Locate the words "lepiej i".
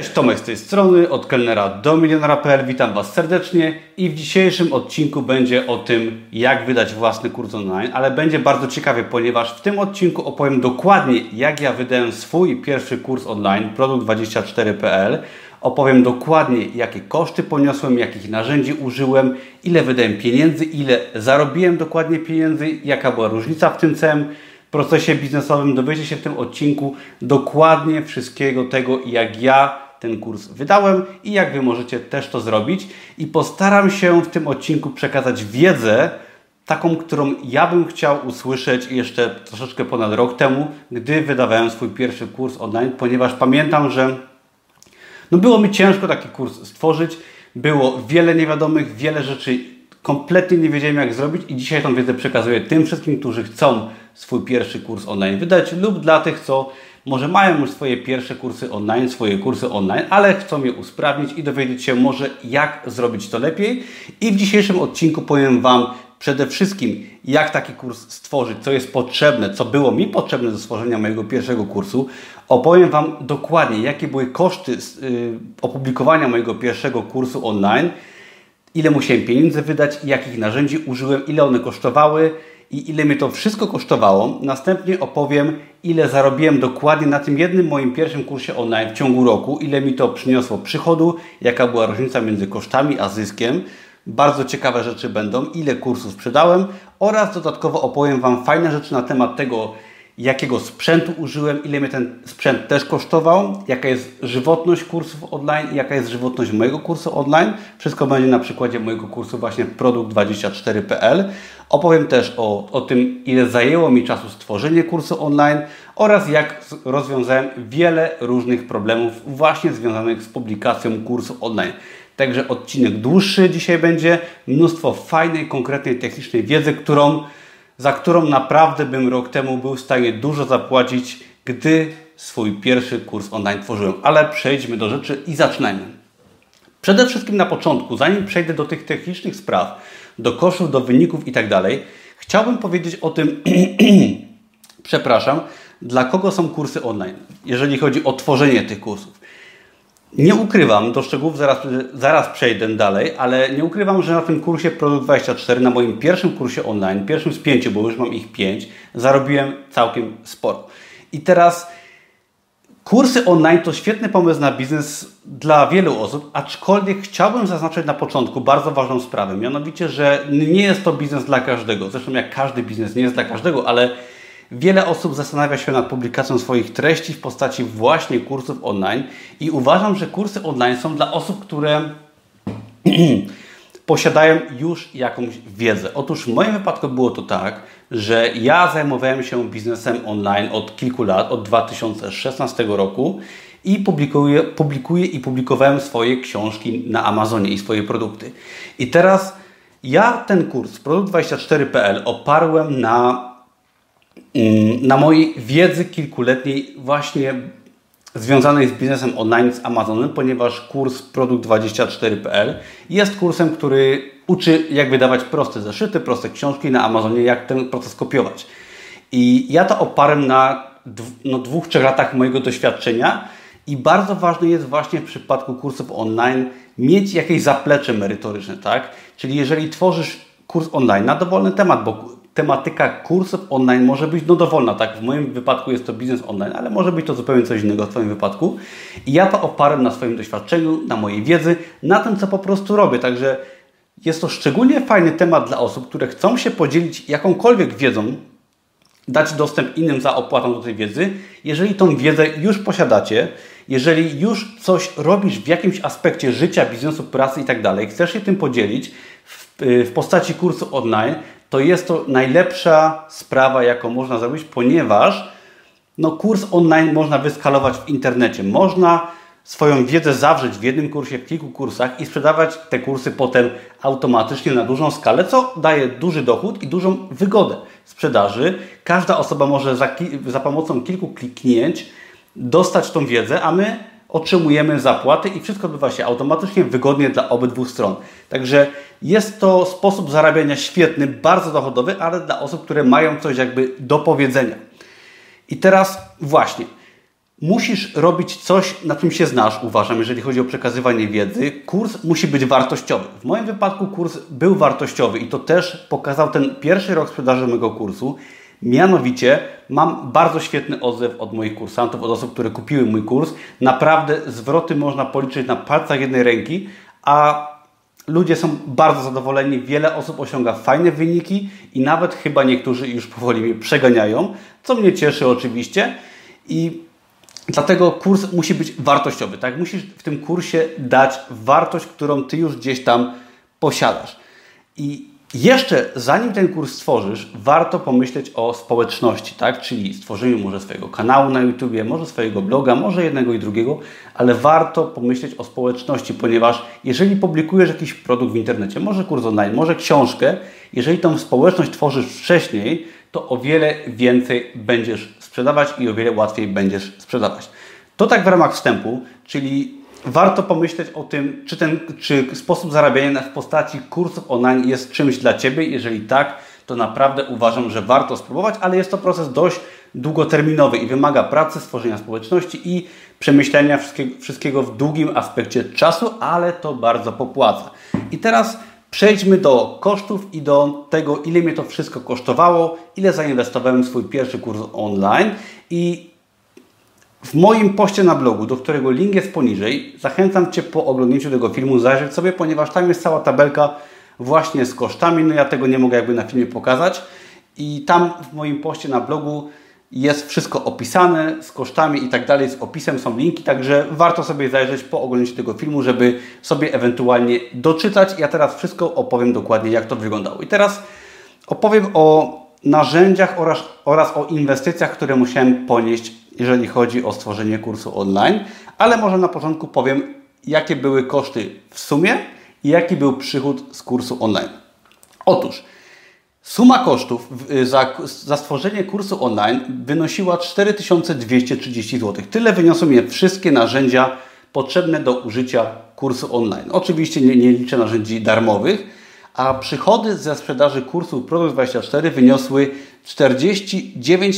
63.38-64.32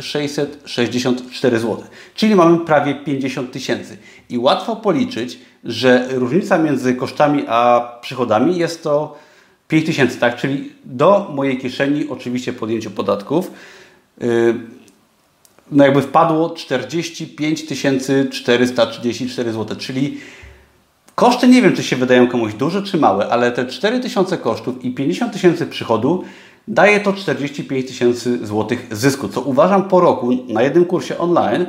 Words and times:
664 0.00 1.58
zł, 1.58 1.84
czyli 2.14 2.34
mamy 2.34 2.58
prawie 2.58 2.94
50 2.94 3.52
tysięcy. 3.52 3.96
I 4.28 4.38
łatwo 4.38 4.76
policzyć, 4.76 5.38
że 5.64 6.08
różnica 6.10 6.58
między 6.58 6.94
kosztami 6.94 7.44
a 7.48 7.88
przychodami 8.00 8.58
jest 8.58 8.82
to 8.82 9.18
5 9.68 9.86
tysięcy, 9.86 10.18
tak? 10.18 10.36
Czyli 10.36 10.72
do 10.84 11.32
mojej 11.34 11.58
kieszeni, 11.58 12.08
oczywiście 12.08 12.52
po 12.52 12.64
odjęciu 12.64 12.90
podatków, 12.90 13.50
yy, 14.20 14.54
no 15.72 15.84
jakby 15.84 16.02
wpadło 16.02 16.50
45 16.50 17.66
434 18.30 19.52
zł, 19.52 19.76
czyli 19.76 20.20
koszty 21.14 21.48
nie 21.48 21.62
wiem, 21.62 21.76
czy 21.76 21.82
się 21.82 21.96
wydają 21.96 22.28
komuś 22.28 22.54
duże 22.54 22.82
czy 22.82 22.98
małe, 22.98 23.28
ale 23.28 23.52
te 23.52 23.66
4 23.66 24.00
tysiące 24.00 24.38
kosztów 24.38 24.84
i 24.84 24.90
50 24.90 25.32
tysięcy 25.32 25.66
przychodu 25.66 26.24
daje 26.68 27.00
to 27.00 27.12
45 27.12 27.86
tysięcy 27.86 28.46
złotych 28.46 28.86
zysku, 28.90 29.28
co 29.28 29.40
uważam 29.40 29.88
po 29.88 30.00
roku 30.00 30.30
na 30.48 30.62
jednym 30.62 30.84
kursie 30.84 31.18
online 31.18 31.66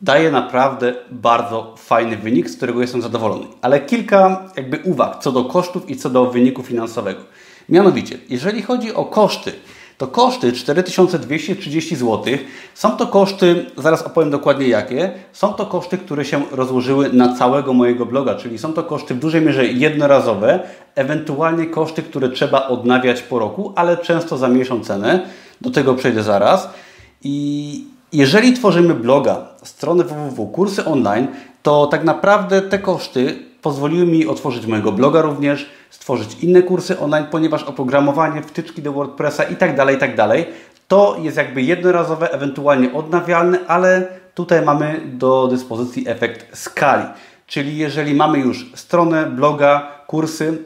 daje 0.00 0.30
naprawdę 0.30 0.94
bardzo 1.10 1.74
fajny 1.78 2.16
wynik, 2.16 2.50
z 2.50 2.56
którego 2.56 2.80
jestem 2.80 3.02
zadowolony. 3.02 3.46
Ale 3.62 3.80
kilka 3.80 4.50
jakby 4.56 4.78
uwag 4.84 5.18
co 5.22 5.32
do 5.32 5.44
kosztów 5.44 5.90
i 5.90 5.96
co 5.96 6.10
do 6.10 6.30
wyniku 6.30 6.62
finansowego. 6.62 7.20
Mianowicie, 7.68 8.18
jeżeli 8.28 8.62
chodzi 8.62 8.94
o 8.94 9.04
koszty, 9.04 9.52
to 9.98 10.06
koszty 10.06 10.52
4230 10.52 11.96
zł 11.96 12.24
są 12.74 12.90
to 12.90 13.06
koszty, 13.06 13.66
zaraz 13.76 14.02
opowiem 14.02 14.30
dokładnie 14.30 14.68
jakie, 14.68 15.12
są 15.32 15.52
to 15.52 15.66
koszty, 15.66 15.98
które 15.98 16.24
się 16.24 16.42
rozłożyły 16.50 17.12
na 17.12 17.36
całego 17.36 17.72
mojego 17.72 18.06
bloga, 18.06 18.34
czyli 18.34 18.58
są 18.58 18.72
to 18.72 18.82
koszty 18.82 19.14
w 19.14 19.18
dużej 19.18 19.42
mierze 19.42 19.66
jednorazowe, 19.66 20.60
ewentualnie 20.94 21.66
koszty, 21.66 22.02
które 22.02 22.28
trzeba 22.28 22.68
odnawiać 22.68 23.22
po 23.22 23.38
roku, 23.38 23.72
ale 23.76 23.96
często 23.96 24.36
za 24.36 24.48
mniejszą 24.48 24.84
cenę. 24.84 25.26
Do 25.60 25.70
tego 25.70 25.94
przejdę 25.94 26.22
zaraz. 26.22 26.68
I 27.22 27.84
jeżeli 28.12 28.52
tworzymy 28.52 28.94
bloga, 28.94 29.46
stronę 29.62 30.04
www, 30.04 30.46
kursy 30.46 30.84
online, 30.84 31.26
to 31.62 31.86
tak 31.86 32.04
naprawdę 32.04 32.62
te 32.62 32.78
koszty 32.78 33.38
pozwoliły 33.62 34.06
mi 34.06 34.26
otworzyć 34.26 34.66
mojego 34.66 34.92
bloga 34.92 35.22
również, 35.22 35.66
stworzyć 35.94 36.36
inne 36.40 36.62
kursy 36.62 36.98
online, 37.00 37.26
ponieważ 37.30 37.62
oprogramowanie, 37.62 38.42
wtyczki 38.42 38.82
do 38.82 38.92
WordPressa 38.92 39.44
i 39.44 39.56
tak 39.56 39.76
dalej, 39.76 39.98
tak 39.98 40.16
dalej, 40.16 40.46
to 40.88 41.16
jest 41.22 41.36
jakby 41.36 41.62
jednorazowe, 41.62 42.32
ewentualnie 42.32 42.92
odnawialne, 42.92 43.58
ale 43.66 44.06
tutaj 44.34 44.62
mamy 44.62 45.00
do 45.04 45.46
dyspozycji 45.46 46.08
efekt 46.08 46.58
skali. 46.58 47.04
Czyli 47.46 47.78
jeżeli 47.78 48.14
mamy 48.14 48.38
już 48.38 48.70
stronę, 48.74 49.26
bloga, 49.26 49.88
kursy, 50.06 50.58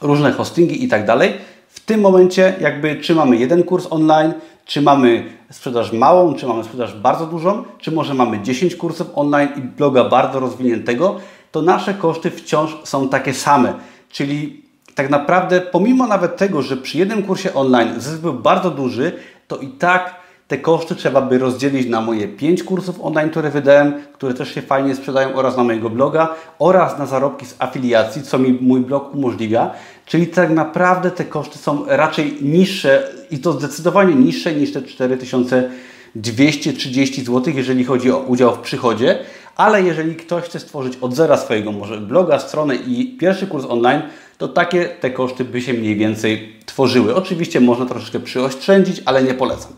różne 0.00 0.32
hostingi 0.32 0.84
i 0.84 0.88
tak 0.88 1.06
dalej, 1.06 1.34
w 1.68 1.80
tym 1.80 2.00
momencie 2.00 2.54
jakby 2.60 2.96
czy 2.96 3.14
mamy 3.14 3.36
jeden 3.36 3.62
kurs 3.62 3.86
online, 3.90 4.32
czy 4.64 4.82
mamy 4.82 5.24
sprzedaż 5.50 5.92
małą, 5.92 6.34
czy 6.34 6.46
mamy 6.46 6.64
sprzedaż 6.64 6.94
bardzo 6.94 7.26
dużą, 7.26 7.64
czy 7.78 7.92
może 7.92 8.14
mamy 8.14 8.42
10 8.42 8.76
kursów 8.76 9.06
online 9.14 9.48
i 9.56 9.60
bloga 9.60 10.04
bardzo 10.04 10.40
rozwiniętego, 10.40 11.20
to 11.52 11.62
nasze 11.62 11.94
koszty 11.94 12.30
wciąż 12.30 12.76
są 12.84 13.08
takie 13.08 13.34
same. 13.34 13.74
Czyli 14.10 14.59
tak 14.94 15.10
naprawdę, 15.10 15.60
pomimo 15.60 16.06
nawet 16.06 16.36
tego, 16.36 16.62
że 16.62 16.76
przy 16.76 16.98
jednym 16.98 17.22
kursie 17.22 17.54
online 17.54 18.00
zysk 18.00 18.20
był 18.20 18.34
bardzo 18.34 18.70
duży, 18.70 19.12
to 19.48 19.56
i 19.56 19.68
tak 19.68 20.20
te 20.50 20.58
koszty 20.58 20.94
trzeba 20.94 21.20
by 21.20 21.38
rozdzielić 21.38 21.88
na 21.88 22.00
moje 22.00 22.28
5 22.28 22.62
kursów 22.62 22.96
online, 23.02 23.30
które 23.30 23.50
wydałem, 23.50 23.94
które 24.12 24.34
też 24.34 24.54
się 24.54 24.62
fajnie 24.62 24.94
sprzedają, 24.94 25.34
oraz 25.34 25.56
na 25.56 25.64
mojego 25.64 25.90
bloga, 25.90 26.34
oraz 26.58 26.98
na 26.98 27.06
zarobki 27.06 27.46
z 27.46 27.54
afiliacji, 27.58 28.22
co 28.22 28.38
mi 28.38 28.58
mój 28.60 28.80
blog 28.80 29.14
umożliwia. 29.14 29.70
Czyli 30.06 30.26
tak 30.26 30.50
naprawdę 30.50 31.10
te 31.10 31.24
koszty 31.24 31.58
są 31.58 31.84
raczej 31.86 32.38
niższe 32.42 33.12
i 33.30 33.38
to 33.38 33.52
zdecydowanie 33.52 34.14
niższe 34.14 34.54
niż 34.54 34.72
te 34.72 34.82
4230 34.82 37.24
zł, 37.24 37.54
jeżeli 37.56 37.84
chodzi 37.84 38.10
o 38.10 38.18
udział 38.18 38.54
w 38.54 38.58
przychodzie. 38.58 39.18
Ale 39.56 39.82
jeżeli 39.82 40.16
ktoś 40.16 40.44
chce 40.44 40.60
stworzyć 40.60 40.98
od 41.00 41.14
zera 41.14 41.36
swojego 41.36 41.72
może 41.72 42.00
bloga, 42.00 42.38
stronę 42.38 42.74
i 42.74 43.16
pierwszy 43.20 43.46
kurs 43.46 43.64
online, 43.68 44.02
to 44.40 44.48
takie 44.48 44.84
te 44.84 45.10
koszty 45.10 45.44
by 45.44 45.62
się 45.62 45.72
mniej 45.72 45.96
więcej 45.96 46.56
tworzyły. 46.66 47.14
Oczywiście 47.14 47.60
można 47.60 47.86
troszeczkę 47.86 48.20
przyoszczędzić, 48.20 49.02
ale 49.04 49.22
nie 49.22 49.34
polecam. 49.34 49.72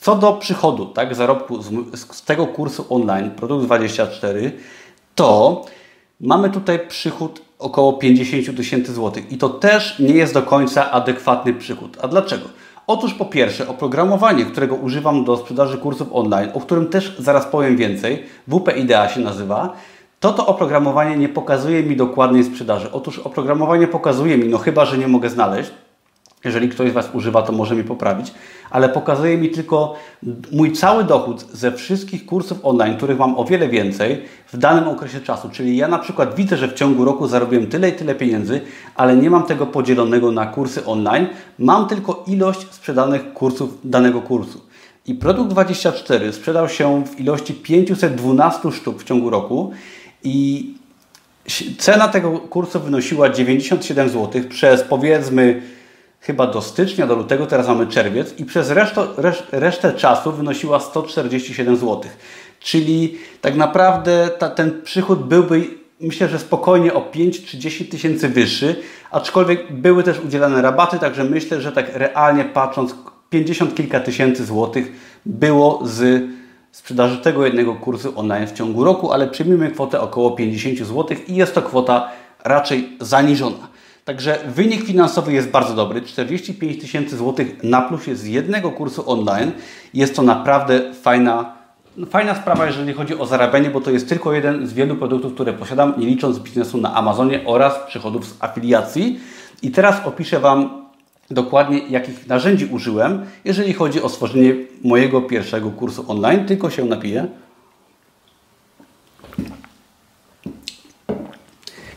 Co 0.00 0.16
do 0.16 0.32
przychodu, 0.32 0.86
tak, 0.86 1.14
zarobku 1.14 1.62
z, 1.62 1.70
z 2.16 2.22
tego 2.22 2.46
kursu 2.46 2.86
online, 2.88 3.30
Produkt 3.30 3.64
24, 3.64 4.52
to 5.14 5.64
mamy 6.20 6.50
tutaj 6.50 6.88
przychód 6.88 7.42
około 7.58 7.92
50 7.92 8.56
tysięcy 8.56 8.92
złotych 8.92 9.32
i 9.32 9.38
to 9.38 9.48
też 9.48 9.98
nie 9.98 10.14
jest 10.14 10.34
do 10.34 10.42
końca 10.42 10.90
adekwatny 10.90 11.54
przychód. 11.54 11.98
A 12.02 12.08
dlaczego? 12.08 12.48
Otóż 12.86 13.14
po 13.14 13.24
pierwsze, 13.24 13.68
oprogramowanie, 13.68 14.44
którego 14.44 14.74
używam 14.74 15.24
do 15.24 15.36
sprzedaży 15.36 15.78
kursów 15.78 16.08
online, 16.12 16.50
o 16.54 16.60
którym 16.60 16.86
też 16.86 17.16
zaraz 17.18 17.46
powiem 17.46 17.76
więcej, 17.76 18.22
WP 18.48 18.76
Idea 18.76 19.08
się 19.08 19.20
nazywa, 19.20 19.76
to 20.22 20.32
to 20.32 20.46
oprogramowanie 20.46 21.16
nie 21.16 21.28
pokazuje 21.28 21.82
mi 21.82 21.96
dokładnej 21.96 22.44
sprzedaży. 22.44 22.92
Otóż 22.92 23.18
oprogramowanie 23.18 23.86
pokazuje 23.86 24.38
mi, 24.38 24.48
no 24.48 24.58
chyba, 24.58 24.84
że 24.84 24.98
nie 24.98 25.08
mogę 25.08 25.30
znaleźć, 25.30 25.70
jeżeli 26.44 26.68
ktoś 26.68 26.90
z 26.90 26.92
Was 26.92 27.08
używa, 27.14 27.42
to 27.42 27.52
może 27.52 27.74
mi 27.74 27.84
poprawić, 27.84 28.34
ale 28.70 28.88
pokazuje 28.88 29.38
mi 29.38 29.50
tylko 29.50 29.94
mój 30.52 30.72
cały 30.72 31.04
dochód 31.04 31.46
ze 31.52 31.72
wszystkich 31.72 32.26
kursów 32.26 32.58
online, 32.62 32.96
których 32.96 33.18
mam 33.18 33.38
o 33.38 33.44
wiele 33.44 33.68
więcej 33.68 34.22
w 34.52 34.56
danym 34.56 34.88
okresie 34.88 35.20
czasu. 35.20 35.48
Czyli 35.50 35.76
ja 35.76 35.88
na 35.88 35.98
przykład 35.98 36.34
widzę, 36.34 36.56
że 36.56 36.68
w 36.68 36.74
ciągu 36.74 37.04
roku 37.04 37.28
zarobiłem 37.28 37.66
tyle 37.66 37.88
i 37.88 37.92
tyle 37.92 38.14
pieniędzy, 38.14 38.60
ale 38.96 39.16
nie 39.16 39.30
mam 39.30 39.42
tego 39.42 39.66
podzielonego 39.66 40.32
na 40.32 40.46
kursy 40.46 40.86
online. 40.86 41.26
Mam 41.58 41.88
tylko 41.88 42.24
ilość 42.26 42.72
sprzedanych 42.72 43.32
kursów 43.32 43.78
danego 43.84 44.20
kursu. 44.20 44.60
I 45.06 45.14
produkt 45.14 45.50
24 45.50 46.32
sprzedał 46.32 46.68
się 46.68 47.04
w 47.04 47.20
ilości 47.20 47.54
512 47.54 48.72
sztuk 48.72 49.02
w 49.02 49.04
ciągu 49.04 49.30
roku 49.30 49.72
i 50.24 50.66
cena 51.78 52.08
tego 52.08 52.38
kursu 52.38 52.80
wynosiła 52.80 53.28
97 53.28 54.08
zł 54.08 54.42
przez 54.48 54.82
powiedzmy 54.82 55.62
chyba 56.20 56.46
do 56.46 56.62
stycznia, 56.62 57.06
do 57.06 57.14
lutego, 57.14 57.46
teraz 57.46 57.68
mamy 57.68 57.86
czerwiec 57.86 58.38
i 58.38 58.44
przez 58.44 58.70
resztę, 58.70 59.06
resztę 59.52 59.92
czasu 59.92 60.32
wynosiła 60.32 60.80
147 60.80 61.76
zł. 61.76 62.00
Czyli 62.60 63.18
tak 63.40 63.56
naprawdę 63.56 64.30
ta, 64.38 64.48
ten 64.48 64.82
przychód 64.82 65.22
byłby 65.22 65.66
myślę, 66.00 66.28
że 66.28 66.38
spokojnie 66.38 66.94
o 66.94 67.00
5 67.00 67.44
czy 67.44 67.58
10 67.58 67.90
tysięcy 67.90 68.28
wyższy, 68.28 68.76
aczkolwiek 69.10 69.72
były 69.72 70.02
też 70.02 70.20
udzielane 70.20 70.62
rabaty, 70.62 70.98
także 70.98 71.24
myślę, 71.24 71.60
że 71.60 71.72
tak 71.72 71.86
realnie 71.94 72.44
patrząc 72.44 72.94
50 73.30 73.74
kilka 73.74 74.00
tysięcy 74.00 74.44
złotych 74.44 74.92
było 75.26 75.82
z 75.84 76.22
sprzedaży 76.72 77.18
tego 77.18 77.44
jednego 77.44 77.74
kursu 77.74 78.12
online 78.16 78.46
w 78.46 78.52
ciągu 78.52 78.84
roku, 78.84 79.12
ale 79.12 79.28
przyjmijmy 79.28 79.70
kwotę 79.70 80.00
około 80.00 80.30
50 80.30 80.78
zł 80.78 81.16
i 81.28 81.34
jest 81.34 81.54
to 81.54 81.62
kwota 81.62 82.08
raczej 82.44 82.96
zaniżona. 83.00 83.68
Także 84.04 84.38
wynik 84.46 84.84
finansowy 84.84 85.32
jest 85.32 85.50
bardzo 85.50 85.74
dobry. 85.74 86.02
45 86.02 86.80
tysięcy 86.80 87.16
złotych 87.16 87.62
na 87.62 87.82
plusie 87.82 88.16
z 88.16 88.26
jednego 88.26 88.70
kursu 88.70 89.10
online. 89.10 89.52
Jest 89.94 90.16
to 90.16 90.22
naprawdę 90.22 90.94
fajna, 90.94 91.54
fajna 92.10 92.34
sprawa, 92.34 92.66
jeżeli 92.66 92.92
chodzi 92.92 93.18
o 93.18 93.26
zarabianie, 93.26 93.70
bo 93.70 93.80
to 93.80 93.90
jest 93.90 94.08
tylko 94.08 94.32
jeden 94.32 94.66
z 94.66 94.72
wielu 94.72 94.96
produktów, 94.96 95.34
które 95.34 95.52
posiadam, 95.52 95.94
nie 95.98 96.06
licząc 96.06 96.38
biznesu 96.38 96.78
na 96.78 96.94
Amazonie 96.94 97.40
oraz 97.46 97.78
przychodów 97.86 98.26
z 98.26 98.36
afiliacji. 98.40 99.20
I 99.62 99.70
teraz 99.70 100.06
opiszę 100.06 100.40
Wam 100.40 100.81
dokładnie, 101.30 101.78
jakich 101.88 102.26
narzędzi 102.26 102.66
użyłem, 102.66 103.26
jeżeli 103.44 103.72
chodzi 103.72 104.02
o 104.02 104.08
stworzenie 104.08 104.54
mojego 104.84 105.22
pierwszego 105.22 105.70
kursu 105.70 106.04
online. 106.08 106.46
Tylko 106.46 106.70
się 106.70 106.84
napiję. 106.84 107.26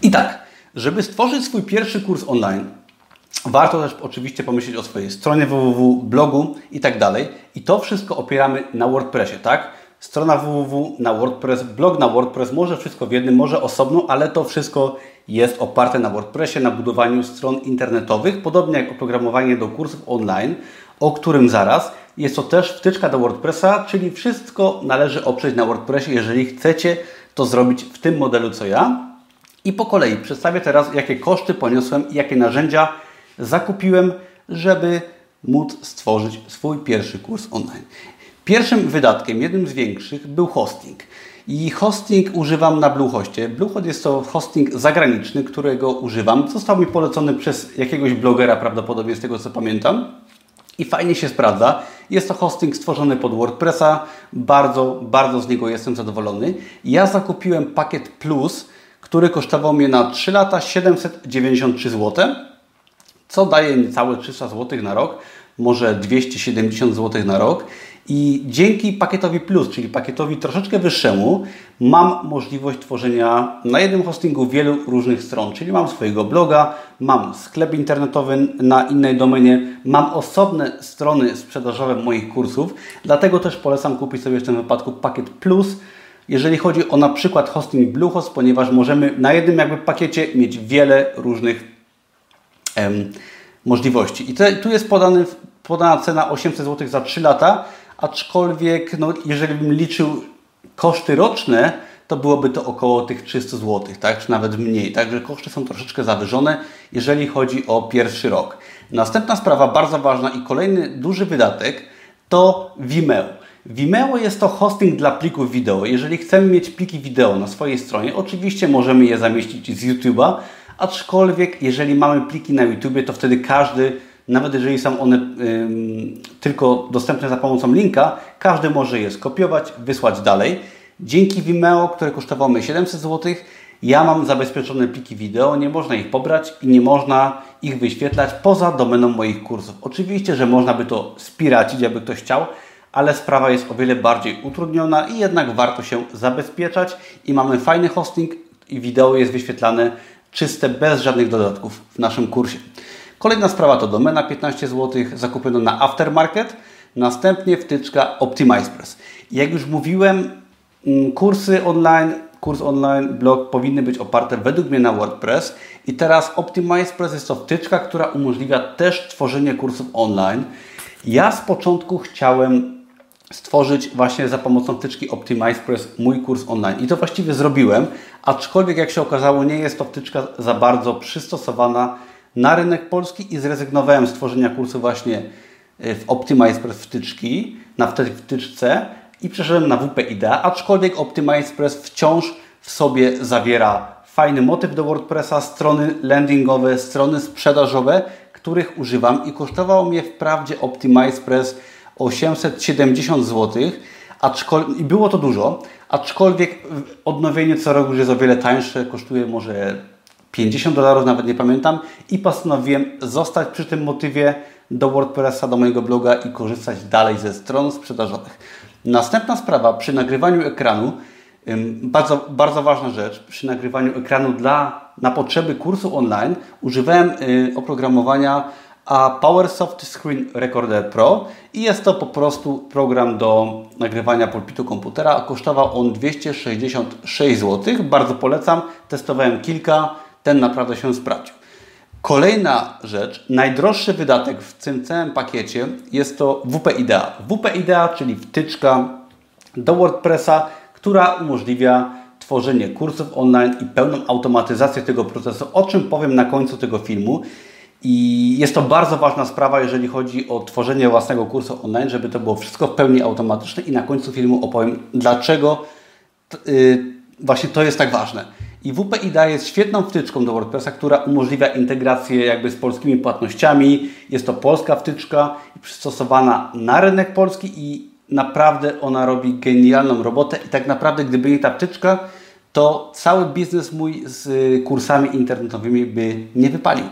I 0.01 0.11
tak, 0.11 0.39
żeby 0.75 1.03
stworzyć 1.03 1.45
swój 1.45 1.61
pierwszy 1.61 2.01
kurs 2.01 2.23
online, 2.27 2.65
warto 3.45 3.81
też 3.81 3.95
oczywiście 4.01 4.43
pomyśleć 4.43 4.75
o 4.75 4.83
swojej 4.83 5.11
stronie 5.11 5.45
www, 5.45 6.01
blogu 6.03 6.55
i 6.71 6.79
tak 6.79 6.99
dalej. 6.99 7.27
I 7.55 7.61
to 7.61 7.79
wszystko 7.79 8.17
opieramy 8.17 8.63
na 8.73 8.87
WordPressie, 8.87 9.37
tak? 9.37 9.71
Strona 9.99 10.37
www 10.37 10.95
na 10.99 11.13
WordPress, 11.13 11.63
blog 11.63 11.99
na 11.99 12.09
WordPress, 12.09 12.53
może 12.53 12.77
wszystko 12.77 13.05
w 13.05 13.11
jednym, 13.11 13.35
może 13.35 13.61
osobno, 13.61 14.05
ale 14.07 14.27
to 14.27 14.43
wszystko 14.43 14.95
jest 15.27 15.55
oparte 15.59 15.99
na 15.99 16.09
WordPressie, 16.09 16.59
na 16.59 16.71
budowaniu 16.71 17.23
stron 17.23 17.55
internetowych, 17.55 18.41
podobnie 18.41 18.77
jak 18.79 18.91
oprogramowanie 18.91 19.57
do 19.57 19.67
kursów 19.67 20.01
online, 20.07 20.55
o 20.99 21.11
którym 21.11 21.49
zaraz. 21.49 21.91
Jest 22.17 22.35
to 22.35 22.43
też 22.43 22.77
wtyczka 22.77 23.09
do 23.09 23.19
WordPressa, 23.19 23.83
czyli 23.83 24.11
wszystko 24.11 24.81
należy 24.83 25.25
oprzeć 25.25 25.55
na 25.55 25.65
WordPressie, 25.65 26.11
jeżeli 26.13 26.45
chcecie 26.45 26.97
to 27.35 27.45
zrobić 27.45 27.83
w 27.83 27.99
tym 27.99 28.17
modelu 28.17 28.49
co 28.49 28.65
ja. 28.65 29.09
I 29.65 29.73
po 29.73 29.85
kolei 29.85 30.15
przedstawię 30.15 30.61
teraz, 30.61 30.93
jakie 30.93 31.15
koszty 31.15 31.53
poniosłem 31.53 32.09
i 32.09 32.15
jakie 32.15 32.35
narzędzia 32.35 32.93
zakupiłem, 33.39 34.13
żeby 34.49 35.01
móc 35.43 35.77
stworzyć 35.81 36.39
swój 36.47 36.77
pierwszy 36.77 37.19
kurs 37.19 37.47
online. 37.51 37.83
Pierwszym 38.45 38.87
wydatkiem, 38.87 39.41
jednym 39.41 39.67
z 39.67 39.73
większych, 39.73 40.27
był 40.27 40.47
hosting. 40.47 40.99
I 41.47 41.69
hosting 41.69 42.29
używam 42.33 42.79
na 42.79 42.89
Bluehostie. 42.89 43.49
Bluehost 43.49 43.85
jest 43.85 44.03
to 44.03 44.21
hosting 44.21 44.73
zagraniczny, 44.73 45.43
którego 45.43 45.91
używam. 45.91 46.49
Został 46.51 46.77
mi 46.77 46.85
polecony 46.85 47.33
przez 47.33 47.77
jakiegoś 47.77 48.13
blogera, 48.13 48.55
prawdopodobnie 48.55 49.15
z 49.15 49.19
tego 49.19 49.39
co 49.39 49.49
pamiętam. 49.49 50.11
I 50.77 50.85
fajnie 50.85 51.15
się 51.15 51.29
sprawdza. 51.29 51.81
Jest 52.09 52.27
to 52.27 52.33
hosting 52.33 52.75
stworzony 52.75 53.15
pod 53.15 53.35
WordPressa. 53.35 54.05
Bardzo, 54.33 54.99
bardzo 55.01 55.41
z 55.41 55.47
niego 55.47 55.69
jestem 55.69 55.95
zadowolony. 55.95 56.53
Ja 56.83 57.07
zakupiłem 57.07 57.65
pakiet 57.65 58.09
Plus, 58.09 58.69
który 59.01 59.29
kosztował 59.29 59.73
mnie 59.73 59.87
na 59.87 60.11
3 60.11 60.31
lata 60.31 60.61
793 60.61 61.89
zł, 61.89 62.35
co 63.27 63.45
daje 63.45 63.77
niecałe 63.77 64.17
300 64.17 64.47
zł 64.47 64.81
na 64.81 64.93
rok, 64.93 65.17
może 65.57 65.95
270 65.95 66.95
zł 66.95 67.25
na 67.25 67.37
rok. 67.37 67.65
I 68.09 68.43
dzięki 68.45 68.93
pakietowi 68.93 69.39
Plus, 69.39 69.69
czyli 69.69 69.89
pakietowi 69.89 70.37
troszeczkę 70.37 70.79
wyższemu, 70.79 71.43
mam 71.79 72.27
możliwość 72.27 72.79
tworzenia 72.79 73.61
na 73.65 73.79
jednym 73.79 74.03
hostingu 74.03 74.47
wielu 74.47 74.77
różnych 74.87 75.23
stron. 75.23 75.53
Czyli 75.53 75.71
mam 75.71 75.87
swojego 75.87 76.23
bloga, 76.23 76.73
mam 76.99 77.33
sklep 77.33 77.73
internetowy 77.73 78.47
na 78.59 78.83
innej 78.83 79.17
domenie, 79.17 79.79
mam 79.85 80.13
osobne 80.13 80.71
strony 80.81 81.37
sprzedażowe 81.37 81.95
moich 81.95 82.33
kursów. 82.33 82.73
Dlatego 83.03 83.39
też 83.39 83.55
polecam 83.55 83.97
kupić 83.97 84.23
sobie 84.23 84.39
w 84.39 84.43
tym 84.43 84.55
wypadku 84.55 84.91
pakiet 84.91 85.29
Plus 85.29 85.77
jeżeli 86.29 86.57
chodzi 86.57 86.89
o 86.89 86.97
na 86.97 87.09
przykład 87.09 87.49
hosting 87.49 87.91
Bluehost, 87.91 88.29
ponieważ 88.29 88.71
możemy 88.71 89.13
na 89.17 89.33
jednym 89.33 89.57
jakby 89.57 89.77
pakiecie 89.77 90.27
mieć 90.35 90.59
wiele 90.59 91.11
różnych 91.15 91.63
em, 92.75 93.11
możliwości. 93.65 94.31
I 94.31 94.33
te, 94.33 94.55
tu 94.55 94.69
jest 94.69 94.89
podany, 94.89 95.25
podana 95.63 95.97
cena 95.97 96.29
800 96.29 96.65
zł 96.65 96.87
za 96.87 97.01
3 97.01 97.21
lata, 97.21 97.65
aczkolwiek 97.97 98.99
no, 98.99 99.13
jeżeli 99.25 99.55
bym 99.55 99.73
liczył 99.73 100.23
koszty 100.75 101.15
roczne, 101.15 101.73
to 102.07 102.17
byłoby 102.17 102.49
to 102.49 102.65
około 102.65 103.01
tych 103.01 103.21
300 103.21 103.57
zł, 103.57 103.81
tak? 103.99 104.25
czy 104.25 104.31
nawet 104.31 104.57
mniej. 104.57 104.91
Także 104.91 105.21
koszty 105.21 105.49
są 105.49 105.65
troszeczkę 105.65 106.03
zawyżone, 106.03 106.57
jeżeli 106.93 107.27
chodzi 107.27 107.67
o 107.67 107.81
pierwszy 107.81 108.29
rok. 108.29 108.57
Następna 108.91 109.35
sprawa, 109.35 109.67
bardzo 109.67 109.99
ważna 109.99 110.29
i 110.29 110.41
kolejny 110.41 110.89
duży 110.89 111.25
wydatek 111.25 111.83
to 112.29 112.73
Vimeo. 112.79 113.25
Vimeo 113.65 114.17
jest 114.17 114.39
to 114.39 114.47
hosting 114.47 114.95
dla 114.95 115.11
plików 115.11 115.51
wideo. 115.51 115.85
Jeżeli 115.85 116.17
chcemy 116.17 116.47
mieć 116.47 116.69
pliki 116.69 116.99
wideo 116.99 117.35
na 117.35 117.47
swojej 117.47 117.79
stronie, 117.79 118.15
oczywiście 118.15 118.67
możemy 118.67 119.05
je 119.05 119.17
zamieścić 119.17 119.79
z 119.79 119.85
YouTube'a, 119.85 120.33
aczkolwiek 120.77 121.61
jeżeli 121.61 121.95
mamy 121.95 122.21
pliki 122.21 122.53
na 122.53 122.63
YouTube, 122.63 123.05
to 123.05 123.13
wtedy 123.13 123.37
każdy, 123.37 123.99
nawet 124.27 124.53
jeżeli 124.53 124.79
są 124.79 124.99
one 124.99 125.15
ym, 125.15 126.21
tylko 126.41 126.87
dostępne 126.91 127.29
za 127.29 127.37
pomocą 127.37 127.73
linka, 127.73 128.17
każdy 128.39 128.69
może 128.69 128.99
je 128.99 129.11
skopiować, 129.11 129.73
wysłać 129.77 130.21
dalej. 130.21 130.59
Dzięki 130.99 131.41
Vimeo, 131.41 131.89
które 131.89 132.11
kosztowało 132.11 132.49
mnie 132.49 132.63
700 132.63 133.01
zł, 133.01 133.33
ja 133.83 134.03
mam 134.03 134.25
zabezpieczone 134.25 134.87
pliki 134.87 135.15
wideo, 135.15 135.55
nie 135.55 135.69
można 135.69 135.95
ich 135.95 136.09
pobrać 136.09 136.53
i 136.61 136.67
nie 136.67 136.81
można 136.81 137.41
ich 137.61 137.79
wyświetlać 137.79 138.29
poza 138.43 138.71
domeną 138.71 139.09
moich 139.09 139.43
kursów. 139.43 139.75
Oczywiście, 139.81 140.35
że 140.35 140.45
można 140.45 140.73
by 140.73 140.85
to 140.85 141.15
spiracić, 141.17 141.81
jakby 141.81 142.01
ktoś 142.01 142.17
chciał, 142.17 142.45
ale 142.91 143.13
sprawa 143.13 143.49
jest 143.49 143.71
o 143.71 143.75
wiele 143.75 143.95
bardziej 143.95 144.37
utrudniona 144.43 145.07
i 145.07 145.19
jednak 145.19 145.55
warto 145.55 145.83
się 145.83 146.03
zabezpieczać 146.13 146.97
i 147.25 147.33
mamy 147.33 147.59
fajny 147.59 147.87
hosting 147.87 148.31
i 148.69 148.79
wideo 148.79 149.15
jest 149.15 149.31
wyświetlane 149.31 149.91
czyste, 150.31 150.69
bez 150.69 151.01
żadnych 151.01 151.29
dodatków 151.29 151.81
w 151.91 151.99
naszym 151.99 152.27
kursie. 152.27 152.57
Kolejna 153.25 153.49
sprawa 153.49 153.77
to 153.77 153.87
domena 153.87 154.23
15 154.23 154.67
zł, 154.67 154.91
zakupiona 155.13 155.59
na 155.59 155.81
aftermarket, 155.81 156.57
następnie 156.95 157.57
wtyczka 157.57 158.19
OptimizePress. 158.19 158.97
Jak 159.31 159.51
już 159.51 159.65
mówiłem, 159.65 160.41
mm, 160.87 161.11
kursy 161.11 161.65
online, 161.65 162.13
kurs 162.39 162.61
online, 162.61 163.07
blog 163.13 163.49
powinny 163.49 163.81
być 163.83 163.97
oparte 163.97 164.37
według 164.37 164.69
mnie 164.69 164.79
na 164.79 164.91
WordPress 164.91 165.55
i 165.87 165.93
teraz 165.93 166.31
OptimizePress 166.35 167.13
jest 167.13 167.27
to 167.27 167.35
wtyczka, 167.35 167.79
która 167.79 168.05
umożliwia 168.05 168.59
też 168.59 169.07
tworzenie 169.07 169.53
kursów 169.53 169.87
online. 169.93 170.43
Ja 171.05 171.31
z 171.31 171.41
początku 171.41 171.97
chciałem 171.97 172.83
stworzyć 173.33 173.89
właśnie 173.89 174.29
za 174.29 174.37
pomocą 174.37 174.77
wtyczki 174.77 175.09
OptimizePress 175.09 175.87
mój 175.99 176.21
kurs 176.21 176.43
online. 176.47 176.79
I 176.79 176.87
to 176.87 176.95
właściwie 176.95 177.33
zrobiłem, 177.33 177.85
aczkolwiek 178.23 178.77
jak 178.77 178.91
się 178.91 179.01
okazało 179.01 179.43
nie 179.43 179.55
jest 179.55 179.77
to 179.77 179.85
wtyczka 179.85 180.27
za 180.39 180.53
bardzo 180.53 180.93
przystosowana 180.93 181.97
na 182.35 182.55
rynek 182.55 182.89
polski 182.89 183.33
i 183.33 183.37
zrezygnowałem 183.37 184.07
z 184.07 184.13
tworzenia 184.13 184.49
kursu 184.49 184.79
właśnie 184.79 185.21
e, 185.79 185.95
w 185.95 186.09
OptimizePress 186.09 186.77
wtyczki, 186.77 187.57
na 187.77 187.87
wtyczce 187.87 188.85
i 189.21 189.29
przeszedłem 189.29 189.67
na 189.67 189.77
WP 189.77 189.99
Idea, 190.11 190.41
aczkolwiek 190.41 190.99
OptimizePress 190.99 191.75
wciąż 191.75 192.35
w 192.61 192.71
sobie 192.71 193.25
zawiera 193.25 193.95
fajny 194.05 194.41
motyw 194.41 194.75
do 194.75 194.83
WordPressa, 194.83 195.41
strony 195.41 195.95
landingowe, 196.01 196.77
strony 196.77 197.19
sprzedażowe, 197.19 198.01
których 198.33 198.79
używam 198.79 199.25
i 199.25 199.33
kosztowało 199.33 199.85
mnie 199.85 200.03
wprawdzie 200.03 200.61
Optimize 200.61 201.21
Press 201.21 201.57
870 201.97 203.25
zł, 203.25 203.63
i 204.77 204.83
było 204.83 205.09
to 205.09 205.17
dużo, 205.17 205.63
aczkolwiek 205.89 206.55
odnowienie 207.05 207.55
co 207.55 207.73
roku 207.73 207.89
już 207.89 207.99
jest 207.99 208.11
o 208.11 208.15
wiele 208.15 208.37
tańsze, 208.37 208.85
kosztuje 208.85 209.25
może 209.25 209.75
50 210.35 210.75
dolarów, 210.75 211.05
nawet 211.05 211.27
nie 211.27 211.35
pamiętam 211.35 211.79
i 212.11 212.19
postanowiłem 212.19 212.85
zostać 213.01 213.47
przy 213.47 213.65
tym 213.65 213.83
motywie 213.83 214.35
do 214.71 214.89
WordPressa, 214.89 215.47
do 215.47 215.57
mojego 215.57 215.81
bloga 215.81 216.13
i 216.13 216.31
korzystać 216.31 216.83
dalej 216.83 217.17
ze 217.17 217.33
stron 217.33 217.71
sprzedażowych. 217.71 218.39
Następna 218.85 219.35
sprawa, 219.35 219.73
przy 219.73 219.93
nagrywaniu 219.93 220.41
ekranu, 220.41 220.91
bardzo, 221.81 222.25
bardzo 222.29 222.63
ważna 222.63 222.89
rzecz, 222.89 223.23
przy 223.23 223.47
nagrywaniu 223.47 223.97
ekranu 223.99 224.33
dla, 224.33 224.81
na 225.01 225.11
potrzeby 225.11 225.55
kursu 225.55 225.97
online 225.97 226.35
używałem 226.61 227.09
y, 227.09 227.53
oprogramowania 227.55 228.43
a 228.85 229.09
PowerSoft 229.09 229.87
Screen 229.87 230.29
Recorder 230.33 230.89
Pro 230.89 231.25
i 231.53 231.61
jest 231.61 231.83
to 231.83 231.93
po 231.93 232.05
prostu 232.05 232.57
program 232.57 233.17
do 233.17 233.61
nagrywania 233.79 234.27
pulpitu 234.27 234.65
komputera. 234.65 235.21
Kosztował 235.27 235.79
on 235.79 235.93
266 235.93 237.39
zł. 237.39 237.75
Bardzo 237.83 238.15
polecam. 238.15 238.61
Testowałem 238.89 239.41
kilka. 239.41 240.04
Ten 240.25 240.39
naprawdę 240.39 240.75
się 240.75 240.93
sprawdził. 240.93 241.35
Kolejna 242.01 242.77
rzecz, 242.83 243.25
najdroższy 243.29 243.93
wydatek 243.93 244.41
w 244.41 244.53
tym 244.63 244.85
całym 244.85 245.11
pakiecie 245.11 245.67
jest 245.91 246.17
to 246.17 246.43
WP 246.45 246.79
Idea. 246.79 247.11
WP 247.29 247.55
Idea, 247.55 247.87
czyli 247.89 248.15
wtyczka 248.15 248.89
do 249.57 249.75
WordPressa, 249.75 250.47
która 250.73 251.13
umożliwia 251.13 251.89
tworzenie 252.19 252.69
kursów 252.69 253.07
online 253.15 253.55
i 253.61 253.65
pełną 253.65 254.07
automatyzację 254.07 254.81
tego 254.81 255.05
procesu, 255.05 255.45
o 255.53 255.63
czym 255.63 255.83
powiem 255.89 256.15
na 256.15 256.25
końcu 256.25 256.57
tego 256.57 256.79
filmu. 256.79 257.21
I 257.83 258.35
jest 258.39 258.55
to 258.55 258.61
bardzo 258.61 258.97
ważna 258.97 259.25
sprawa, 259.25 259.61
jeżeli 259.61 259.87
chodzi 259.87 260.29
o 260.29 260.39
tworzenie 260.39 260.89
własnego 260.89 261.25
kursu 261.25 261.59
online, 261.63 261.89
żeby 261.89 262.09
to 262.09 262.19
było 262.19 262.35
wszystko 262.35 262.67
w 262.67 262.75
pełni 262.75 263.01
automatyczne 263.01 263.63
i 263.63 263.71
na 263.71 263.81
końcu 263.81 264.11
filmu 264.11 264.45
opowiem, 264.45 264.79
dlaczego 264.93 265.65
yy, 266.45 266.85
właśnie 267.19 267.49
to 267.49 267.63
jest 267.63 267.77
tak 267.77 267.91
ważne. 267.91 268.25
I 268.65 268.73
WP 268.73 269.03
IDA 269.03 269.27
jest 269.27 269.47
świetną 269.47 269.81
wtyczką 269.83 270.25
do 270.25 270.33
WordPressa, 270.33 270.71
która 270.71 270.97
umożliwia 270.97 271.47
integrację 271.47 272.25
jakby 272.25 272.51
z 272.51 272.55
polskimi 272.55 272.97
płatnościami. 272.97 273.89
Jest 274.09 274.25
to 274.25 274.33
polska 274.33 274.75
wtyczka 274.75 275.35
przystosowana 275.61 276.51
na 276.53 276.81
rynek 276.81 277.13
polski 277.13 277.51
i 277.55 277.89
naprawdę 278.09 278.81
ona 278.81 279.05
robi 279.05 279.33
genialną 279.33 280.03
robotę 280.03 280.39
i 280.45 280.49
tak 280.49 280.67
naprawdę 280.67 281.05
gdyby 281.05 281.29
nie 281.29 281.39
ta 281.39 281.53
wtyczka, 281.53 281.99
to 282.53 282.91
cały 282.95 283.25
biznes 283.25 283.73
mój 283.73 284.03
z 284.05 284.27
kursami 284.63 285.15
internetowymi 285.15 285.85
by 285.85 286.17
nie 286.35 286.49
wypalił. 286.49 286.85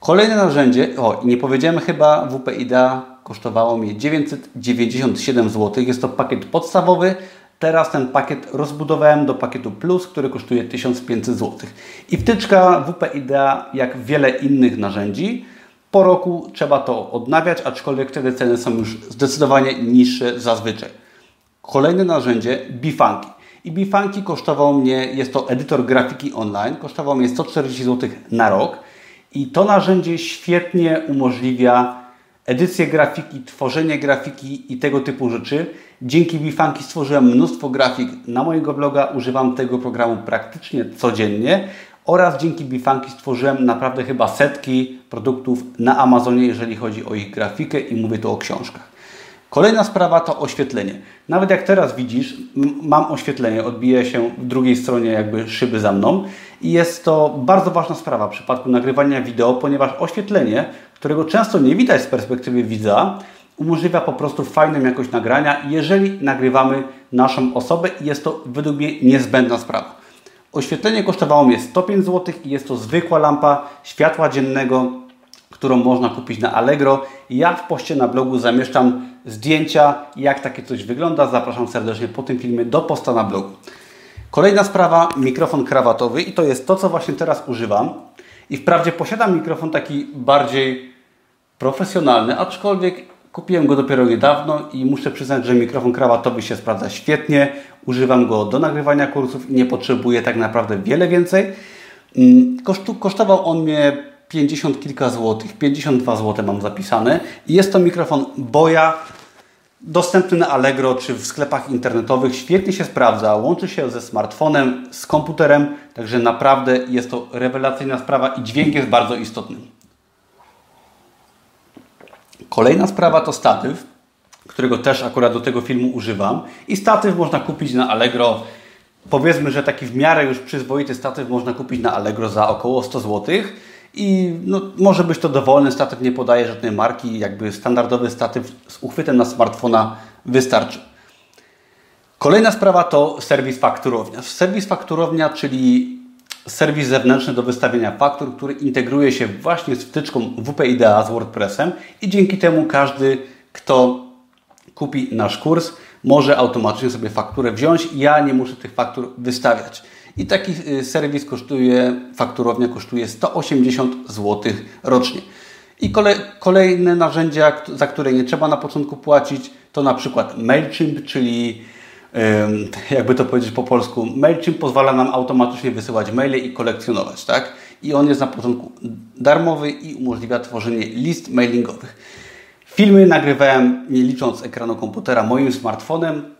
Kolejne 0.00 0.36
narzędzie, 0.36 0.88
o 0.98 1.20
i 1.24 1.26
nie 1.26 1.36
powiedziałem 1.36 1.78
chyba, 1.78 2.26
WP 2.26 2.48
IDA 2.58 3.02
kosztowało 3.24 3.76
mnie 3.76 3.96
997 3.96 5.48
zł. 5.48 5.84
Jest 5.84 6.02
to 6.02 6.08
pakiet 6.08 6.44
podstawowy, 6.44 7.14
Teraz 7.60 7.90
ten 7.90 8.08
pakiet 8.08 8.48
rozbudowałem 8.52 9.26
do 9.26 9.34
pakietu 9.34 9.70
Plus, 9.70 10.06
który 10.06 10.30
kosztuje 10.30 10.64
1500 10.64 11.36
zł. 11.36 11.58
I 12.10 12.16
wtyczka 12.16 12.80
WP 12.80 13.14
Idea, 13.14 13.66
jak 13.74 13.98
wiele 13.98 14.30
innych 14.30 14.78
narzędzi, 14.78 15.44
po 15.90 16.02
roku 16.02 16.50
trzeba 16.54 16.78
to 16.78 17.10
odnawiać, 17.10 17.58
aczkolwiek 17.64 18.08
wtedy 18.08 18.32
ceny 18.32 18.56
są 18.56 18.70
już 18.70 18.88
zdecydowanie 18.88 19.82
niższe 19.82 20.40
zazwyczaj. 20.40 20.88
Kolejne 21.62 22.04
narzędzie 22.04 22.58
Bifunky. 22.70 23.28
I 23.64 23.72
Bifunky 23.72 24.22
kosztował 24.22 24.74
mnie, 24.74 25.06
jest 25.06 25.32
to 25.32 25.48
edytor 25.48 25.84
grafiki 25.84 26.32
online, 26.34 26.76
kosztował 26.76 27.16
mnie 27.16 27.28
140 27.28 27.84
zł 27.84 28.10
na 28.30 28.50
rok. 28.50 28.78
I 29.34 29.46
to 29.46 29.64
narzędzie 29.64 30.18
świetnie 30.18 31.00
umożliwia 31.08 31.99
edycję 32.50 32.86
grafiki, 32.86 33.40
tworzenie 33.40 33.98
grafiki 33.98 34.72
i 34.72 34.76
tego 34.76 35.00
typu 35.00 35.30
rzeczy. 35.30 35.66
Dzięki 36.02 36.38
Bifanki 36.38 36.84
stworzyłem 36.84 37.24
mnóstwo 37.24 37.68
grafik 37.68 38.08
na 38.26 38.44
mojego 38.44 38.74
bloga, 38.74 39.04
używam 39.04 39.54
tego 39.54 39.78
programu 39.78 40.16
praktycznie 40.26 40.84
codziennie 40.96 41.68
oraz 42.04 42.42
dzięki 42.42 42.64
Bifanki 42.64 43.10
stworzyłem 43.10 43.64
naprawdę 43.64 44.04
chyba 44.04 44.28
setki 44.28 44.98
produktów 45.10 45.62
na 45.78 45.98
Amazonie, 45.98 46.46
jeżeli 46.46 46.76
chodzi 46.76 47.04
o 47.04 47.14
ich 47.14 47.30
grafikę 47.30 47.80
i 47.80 48.00
mówię 48.00 48.18
tu 48.18 48.32
o 48.32 48.36
książkach. 48.36 48.89
Kolejna 49.50 49.84
sprawa 49.84 50.20
to 50.20 50.38
oświetlenie. 50.38 50.94
Nawet 51.28 51.50
jak 51.50 51.62
teraz 51.62 51.96
widzisz, 51.96 52.34
mam 52.82 53.12
oświetlenie, 53.12 53.64
odbija 53.64 54.04
się 54.04 54.30
w 54.38 54.46
drugiej 54.46 54.76
stronie 54.76 55.10
jakby 55.10 55.48
szyby 55.48 55.80
za 55.80 55.92
mną 55.92 56.24
i 56.62 56.72
jest 56.72 57.04
to 57.04 57.34
bardzo 57.38 57.70
ważna 57.70 57.94
sprawa 57.94 58.28
w 58.28 58.30
przypadku 58.30 58.68
nagrywania 58.68 59.22
wideo, 59.22 59.54
ponieważ 59.54 59.90
oświetlenie, 59.98 60.64
którego 60.94 61.24
często 61.24 61.58
nie 61.58 61.76
widać 61.76 62.02
z 62.02 62.06
perspektywy 62.06 62.62
widza, 62.62 63.18
umożliwia 63.56 64.00
po 64.00 64.12
prostu 64.12 64.44
fajną 64.44 64.80
jakość 64.80 65.10
nagrania, 65.10 65.62
jeżeli 65.68 66.24
nagrywamy 66.24 66.82
naszą 67.12 67.54
osobę 67.54 67.88
i 68.00 68.04
jest 68.04 68.24
to 68.24 68.40
według 68.46 68.76
mnie 68.76 69.00
niezbędna 69.02 69.58
sprawa. 69.58 70.00
Oświetlenie 70.52 71.04
kosztowało 71.04 71.44
mnie 71.44 71.60
105 71.60 72.04
zł 72.04 72.34
i 72.44 72.50
jest 72.50 72.68
to 72.68 72.76
zwykła 72.76 73.18
lampa 73.18 73.68
światła 73.82 74.28
dziennego, 74.28 74.92
którą 75.60 75.76
można 75.76 76.08
kupić 76.08 76.40
na 76.40 76.52
Allegro. 76.52 77.02
Ja 77.30 77.54
w 77.54 77.66
poście 77.66 77.96
na 77.96 78.08
blogu 78.08 78.38
zamieszczam 78.38 79.06
zdjęcia, 79.26 79.94
jak 80.16 80.40
takie 80.40 80.62
coś 80.62 80.84
wygląda. 80.84 81.26
Zapraszam 81.26 81.68
serdecznie 81.68 82.08
po 82.08 82.22
tym 82.22 82.38
filmie 82.38 82.64
do 82.64 82.80
posta 82.80 83.12
na 83.12 83.24
blogu. 83.24 83.50
Kolejna 84.30 84.64
sprawa, 84.64 85.08
mikrofon 85.16 85.64
krawatowy 85.64 86.22
i 86.22 86.32
to 86.32 86.42
jest 86.42 86.66
to, 86.66 86.76
co 86.76 86.88
właśnie 86.88 87.14
teraz 87.14 87.42
używam. 87.46 87.92
I 88.50 88.56
wprawdzie 88.56 88.92
posiadam 88.92 89.34
mikrofon 89.34 89.70
taki 89.70 90.06
bardziej 90.14 90.92
profesjonalny, 91.58 92.38
aczkolwiek 92.38 92.94
kupiłem 93.32 93.66
go 93.66 93.76
dopiero 93.76 94.04
niedawno 94.04 94.60
i 94.72 94.84
muszę 94.84 95.10
przyznać, 95.10 95.46
że 95.46 95.54
mikrofon 95.54 95.92
krawatowy 95.92 96.42
się 96.42 96.56
sprawdza 96.56 96.90
świetnie. 96.90 97.52
Używam 97.86 98.28
go 98.28 98.44
do 98.44 98.58
nagrywania 98.58 99.06
kursów 99.06 99.50
i 99.50 99.54
nie 99.54 99.64
potrzebuję 99.64 100.22
tak 100.22 100.36
naprawdę 100.36 100.78
wiele 100.78 101.08
więcej. 101.08 101.52
Mm, 102.16 102.56
kosztu, 102.64 102.94
kosztował 102.94 103.46
on 103.46 103.62
mnie 103.62 104.09
50 104.30 104.80
kilka 104.80 105.10
złotych, 105.10 105.58
52 105.58 106.16
zł 106.16 106.46
mam 106.46 106.60
zapisane. 106.60 107.20
I 107.46 107.54
jest 107.54 107.72
to 107.72 107.78
mikrofon 107.78 108.26
Boya, 108.36 108.92
dostępny 109.80 110.38
na 110.38 110.48
Allegro 110.48 110.94
czy 110.94 111.14
w 111.14 111.26
sklepach 111.26 111.70
internetowych. 111.70 112.36
Świetnie 112.36 112.72
się 112.72 112.84
sprawdza, 112.84 113.36
łączy 113.36 113.68
się 113.68 113.90
ze 113.90 114.00
smartfonem, 114.00 114.88
z 114.90 115.06
komputerem, 115.06 115.76
także 115.94 116.18
naprawdę 116.18 116.76
jest 116.88 117.10
to 117.10 117.26
rewelacyjna 117.32 117.98
sprawa 117.98 118.28
i 118.28 118.42
dźwięk 118.42 118.74
jest 118.74 118.88
bardzo 118.88 119.14
istotny. 119.14 119.56
Kolejna 122.48 122.86
sprawa 122.86 123.20
to 123.20 123.32
statyw, 123.32 123.84
którego 124.48 124.78
też 124.78 125.02
akurat 125.02 125.32
do 125.32 125.40
tego 125.40 125.60
filmu 125.60 125.88
używam. 125.88 126.42
I 126.68 126.76
statyw 126.76 127.16
można 127.16 127.40
kupić 127.40 127.74
na 127.74 127.88
Allegro. 127.88 128.42
Powiedzmy, 129.10 129.50
że 129.50 129.62
taki 129.62 129.86
w 129.86 129.96
miarę 129.96 130.24
już 130.24 130.38
przyzwoity 130.38 130.94
statyw 130.94 131.28
można 131.28 131.52
kupić 131.52 131.80
na 131.80 131.94
Allegro 131.94 132.28
za 132.28 132.48
około 132.48 132.82
100 132.82 133.00
złotych 133.00 133.69
i 133.94 134.34
no, 134.46 134.60
może 134.76 135.04
być 135.04 135.18
to 135.18 135.28
dowolny 135.28 135.72
statyw, 135.72 136.00
nie 136.00 136.12
podaje 136.12 136.46
żadnej 136.46 136.72
marki, 136.72 137.18
jakby 137.18 137.52
standardowy 137.52 138.10
statyw 138.10 138.52
z 138.68 138.78
uchwytem 138.80 139.16
na 139.16 139.24
smartfona 139.24 139.96
wystarczy. 140.26 140.78
Kolejna 142.18 142.50
sprawa 142.52 142.84
to 142.84 143.20
serwis 143.20 143.58
fakturownia. 143.58 144.22
Serwis 144.22 144.66
fakturownia, 144.66 145.28
czyli 145.28 145.98
serwis 146.48 146.88
zewnętrzny 146.88 147.34
do 147.34 147.42
wystawienia 147.42 147.96
faktur, 147.98 148.36
który 148.36 148.54
integruje 148.54 149.12
się 149.12 149.26
właśnie 149.26 149.76
z 149.76 149.84
wtyczką 149.84 150.20
WP 150.38 150.66
Idea 150.66 151.02
z 151.02 151.10
WordPressem 151.10 151.72
i 152.02 152.08
dzięki 152.08 152.38
temu 152.38 152.64
każdy, 152.64 153.18
kto 153.52 154.04
kupi 154.74 155.08
nasz 155.12 155.38
kurs, 155.38 155.72
może 156.04 156.36
automatycznie 156.36 156.90
sobie 156.90 157.10
fakturę 157.10 157.52
wziąć. 157.52 157.88
Ja 157.94 158.20
nie 158.20 158.34
muszę 158.34 158.56
tych 158.56 158.74
faktur 158.74 159.12
wystawiać. 159.18 159.82
I 160.16 160.26
taki 160.26 160.52
y, 160.68 160.84
serwis 160.84 161.24
kosztuje, 161.24 162.00
fakturownia 162.14 162.68
kosztuje 162.68 163.08
180 163.08 164.12
zł 164.12 164.52
rocznie. 164.82 165.20
I 165.80 165.92
kolejne 166.38 166.96
narzędzia, 166.96 167.52
za 167.76 167.86
które 167.86 168.12
nie 168.12 168.24
trzeba 168.24 168.48
na 168.48 168.56
początku 168.56 168.96
płacić, 168.96 169.50
to 169.72 169.82
na 169.82 169.94
przykład 169.94 170.38
MailChimp, 170.38 171.04
czyli 171.04 171.62
jakby 172.90 173.14
to 173.14 173.24
powiedzieć 173.24 173.50
po 173.50 173.62
polsku, 173.62 174.06
MailChimp 174.16 174.58
pozwala 174.58 174.92
nam 174.92 175.08
automatycznie 175.08 175.70
wysyłać 175.70 176.12
maile 176.12 176.36
i 176.44 176.52
kolekcjonować, 176.52 177.24
tak? 177.24 177.52
I 177.82 177.94
on 177.94 178.08
jest 178.08 178.20
na 178.20 178.26
początku 178.26 178.72
darmowy 179.16 179.70
i 179.70 179.94
umożliwia 179.94 180.38
tworzenie 180.38 180.86
list 180.86 181.28
mailingowych. 181.28 181.96
Filmy 182.64 183.06
nagrywałem 183.06 183.86
nie 183.90 184.02
licząc 184.02 184.44
ekranu 184.44 184.76
komputera 184.76 185.22
moim 185.22 185.52
smartfonem. 185.52 186.34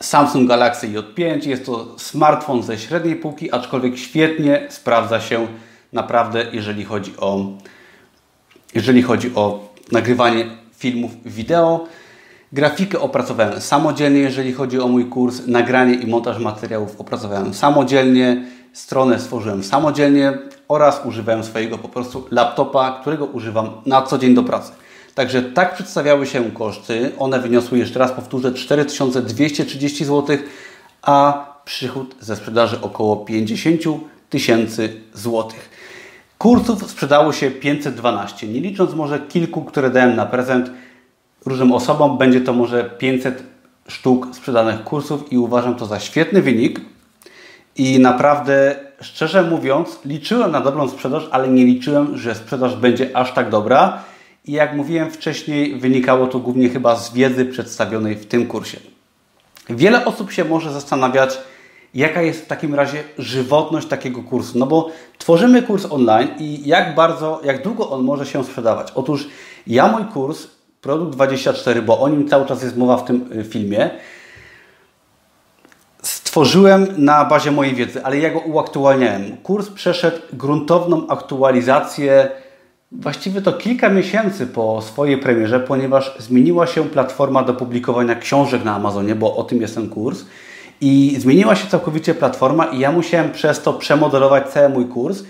Samsung 0.00 0.48
Galaxy 0.48 0.88
J5 0.88 1.48
jest 1.48 1.66
to 1.66 1.98
smartfon 1.98 2.62
ze 2.62 2.78
średniej 2.78 3.16
półki, 3.16 3.52
aczkolwiek 3.52 3.98
świetnie 3.98 4.66
sprawdza 4.70 5.20
się 5.20 5.46
naprawdę, 5.92 6.46
jeżeli 6.52 6.84
chodzi 6.84 7.12
o, 7.16 7.46
jeżeli 8.74 9.02
chodzi 9.02 9.34
o 9.34 9.68
nagrywanie 9.92 10.46
filmów 10.76 11.10
wideo. 11.24 11.86
Grafikę 12.52 13.00
opracowałem 13.00 13.60
samodzielnie, 13.60 14.20
jeżeli 14.20 14.52
chodzi 14.52 14.80
o 14.80 14.88
mój 14.88 15.04
kurs. 15.04 15.46
Nagranie 15.46 15.94
i 15.94 16.06
montaż 16.06 16.38
materiałów 16.38 17.00
opracowałem 17.00 17.54
samodzielnie. 17.54 18.44
Stronę 18.72 19.20
stworzyłem 19.20 19.64
samodzielnie. 19.64 20.38
oraz 20.68 21.00
używałem 21.04 21.44
swojego 21.44 21.78
po 21.78 21.88
prostu 21.88 22.26
laptopa, 22.30 22.98
którego 23.00 23.24
używam 23.24 23.70
na 23.86 24.02
co 24.02 24.18
dzień 24.18 24.34
do 24.34 24.42
pracy. 24.42 24.72
Także 25.18 25.42
tak 25.42 25.74
przedstawiały 25.74 26.26
się 26.26 26.50
koszty. 26.50 27.12
One 27.18 27.40
wyniosły, 27.40 27.78
jeszcze 27.78 27.98
raz 27.98 28.12
powtórzę, 28.12 28.52
4230 28.52 30.04
zł, 30.04 30.36
a 31.02 31.46
przychód 31.64 32.14
ze 32.20 32.36
sprzedaży 32.36 32.80
około 32.80 33.16
50 33.16 33.82
tysięcy 34.30 35.00
złotych. 35.14 35.70
Kursów 36.38 36.90
sprzedało 36.90 37.32
się 37.32 37.50
512, 37.50 38.48
nie 38.48 38.60
licząc 38.60 38.94
może 38.94 39.18
kilku, 39.18 39.64
które 39.64 39.90
dałem 39.90 40.16
na 40.16 40.26
prezent 40.26 40.70
różnym 41.46 41.72
osobom. 41.72 42.18
Będzie 42.18 42.40
to 42.40 42.52
może 42.52 42.84
500 42.84 43.42
sztuk 43.88 44.28
sprzedanych 44.32 44.84
kursów 44.84 45.32
i 45.32 45.38
uważam 45.38 45.74
to 45.74 45.86
za 45.86 46.00
świetny 46.00 46.42
wynik. 46.42 46.80
I 47.76 47.98
naprawdę, 47.98 48.76
szczerze 49.00 49.42
mówiąc, 49.42 49.98
liczyłem 50.04 50.50
na 50.50 50.60
dobrą 50.60 50.88
sprzedaż, 50.88 51.28
ale 51.30 51.48
nie 51.48 51.64
liczyłem, 51.64 52.16
że 52.16 52.34
sprzedaż 52.34 52.76
będzie 52.76 53.16
aż 53.16 53.34
tak 53.34 53.50
dobra. 53.50 54.02
I 54.48 54.52
jak 54.52 54.74
mówiłem 54.74 55.10
wcześniej, 55.10 55.76
wynikało 55.76 56.26
to 56.26 56.38
głównie 56.38 56.68
chyba 56.68 56.96
z 56.96 57.12
wiedzy 57.12 57.44
przedstawionej 57.44 58.14
w 58.14 58.26
tym 58.26 58.46
kursie. 58.46 58.80
Wiele 59.70 60.04
osób 60.04 60.32
się 60.32 60.44
może 60.44 60.72
zastanawiać, 60.72 61.38
jaka 61.94 62.22
jest 62.22 62.44
w 62.44 62.46
takim 62.46 62.74
razie 62.74 63.04
żywotność 63.18 63.86
takiego 63.86 64.22
kursu. 64.22 64.58
No 64.58 64.66
bo 64.66 64.90
tworzymy 65.18 65.62
kurs 65.62 65.86
online 65.90 66.28
i 66.38 66.68
jak 66.68 66.94
bardzo, 66.94 67.40
jak 67.44 67.62
długo 67.62 67.90
on 67.90 68.04
może 68.04 68.26
się 68.26 68.44
sprzedawać. 68.44 68.92
Otóż 68.94 69.28
ja 69.66 69.88
mój 69.88 70.04
kurs, 70.04 70.46
Produkt 70.80 71.12
24, 71.12 71.82
bo 71.82 72.00
o 72.00 72.08
nim 72.08 72.28
cały 72.28 72.46
czas 72.46 72.62
jest 72.62 72.76
mowa 72.76 72.96
w 72.96 73.04
tym 73.04 73.32
y, 73.32 73.44
filmie, 73.44 73.90
stworzyłem 76.02 76.86
na 76.96 77.24
bazie 77.24 77.50
mojej 77.50 77.74
wiedzy, 77.74 78.04
ale 78.04 78.18
ja 78.18 78.30
go 78.30 78.38
uaktualniałem. 78.38 79.36
Kurs 79.36 79.68
przeszedł 79.70 80.18
gruntowną 80.32 81.08
aktualizację 81.08 82.30
właściwie 82.92 83.42
to 83.42 83.52
kilka 83.52 83.88
miesięcy 83.88 84.46
po 84.46 84.82
swojej 84.82 85.18
premierze, 85.18 85.60
ponieważ 85.60 86.14
zmieniła 86.18 86.66
się 86.66 86.84
platforma 86.84 87.42
do 87.42 87.54
publikowania 87.54 88.14
książek 88.14 88.64
na 88.64 88.74
Amazonie, 88.74 89.14
bo 89.14 89.36
o 89.36 89.44
tym 89.44 89.60
jest 89.60 89.74
ten 89.74 89.88
kurs. 89.88 90.24
I 90.80 91.16
zmieniła 91.18 91.56
się 91.56 91.68
całkowicie 91.68 92.14
platforma 92.14 92.64
i 92.66 92.78
ja 92.78 92.92
musiałem 92.92 93.32
przez 93.32 93.62
to 93.62 93.72
przemodelować 93.72 94.48
cały 94.48 94.68
mój 94.68 94.84
kurs. 94.84 95.22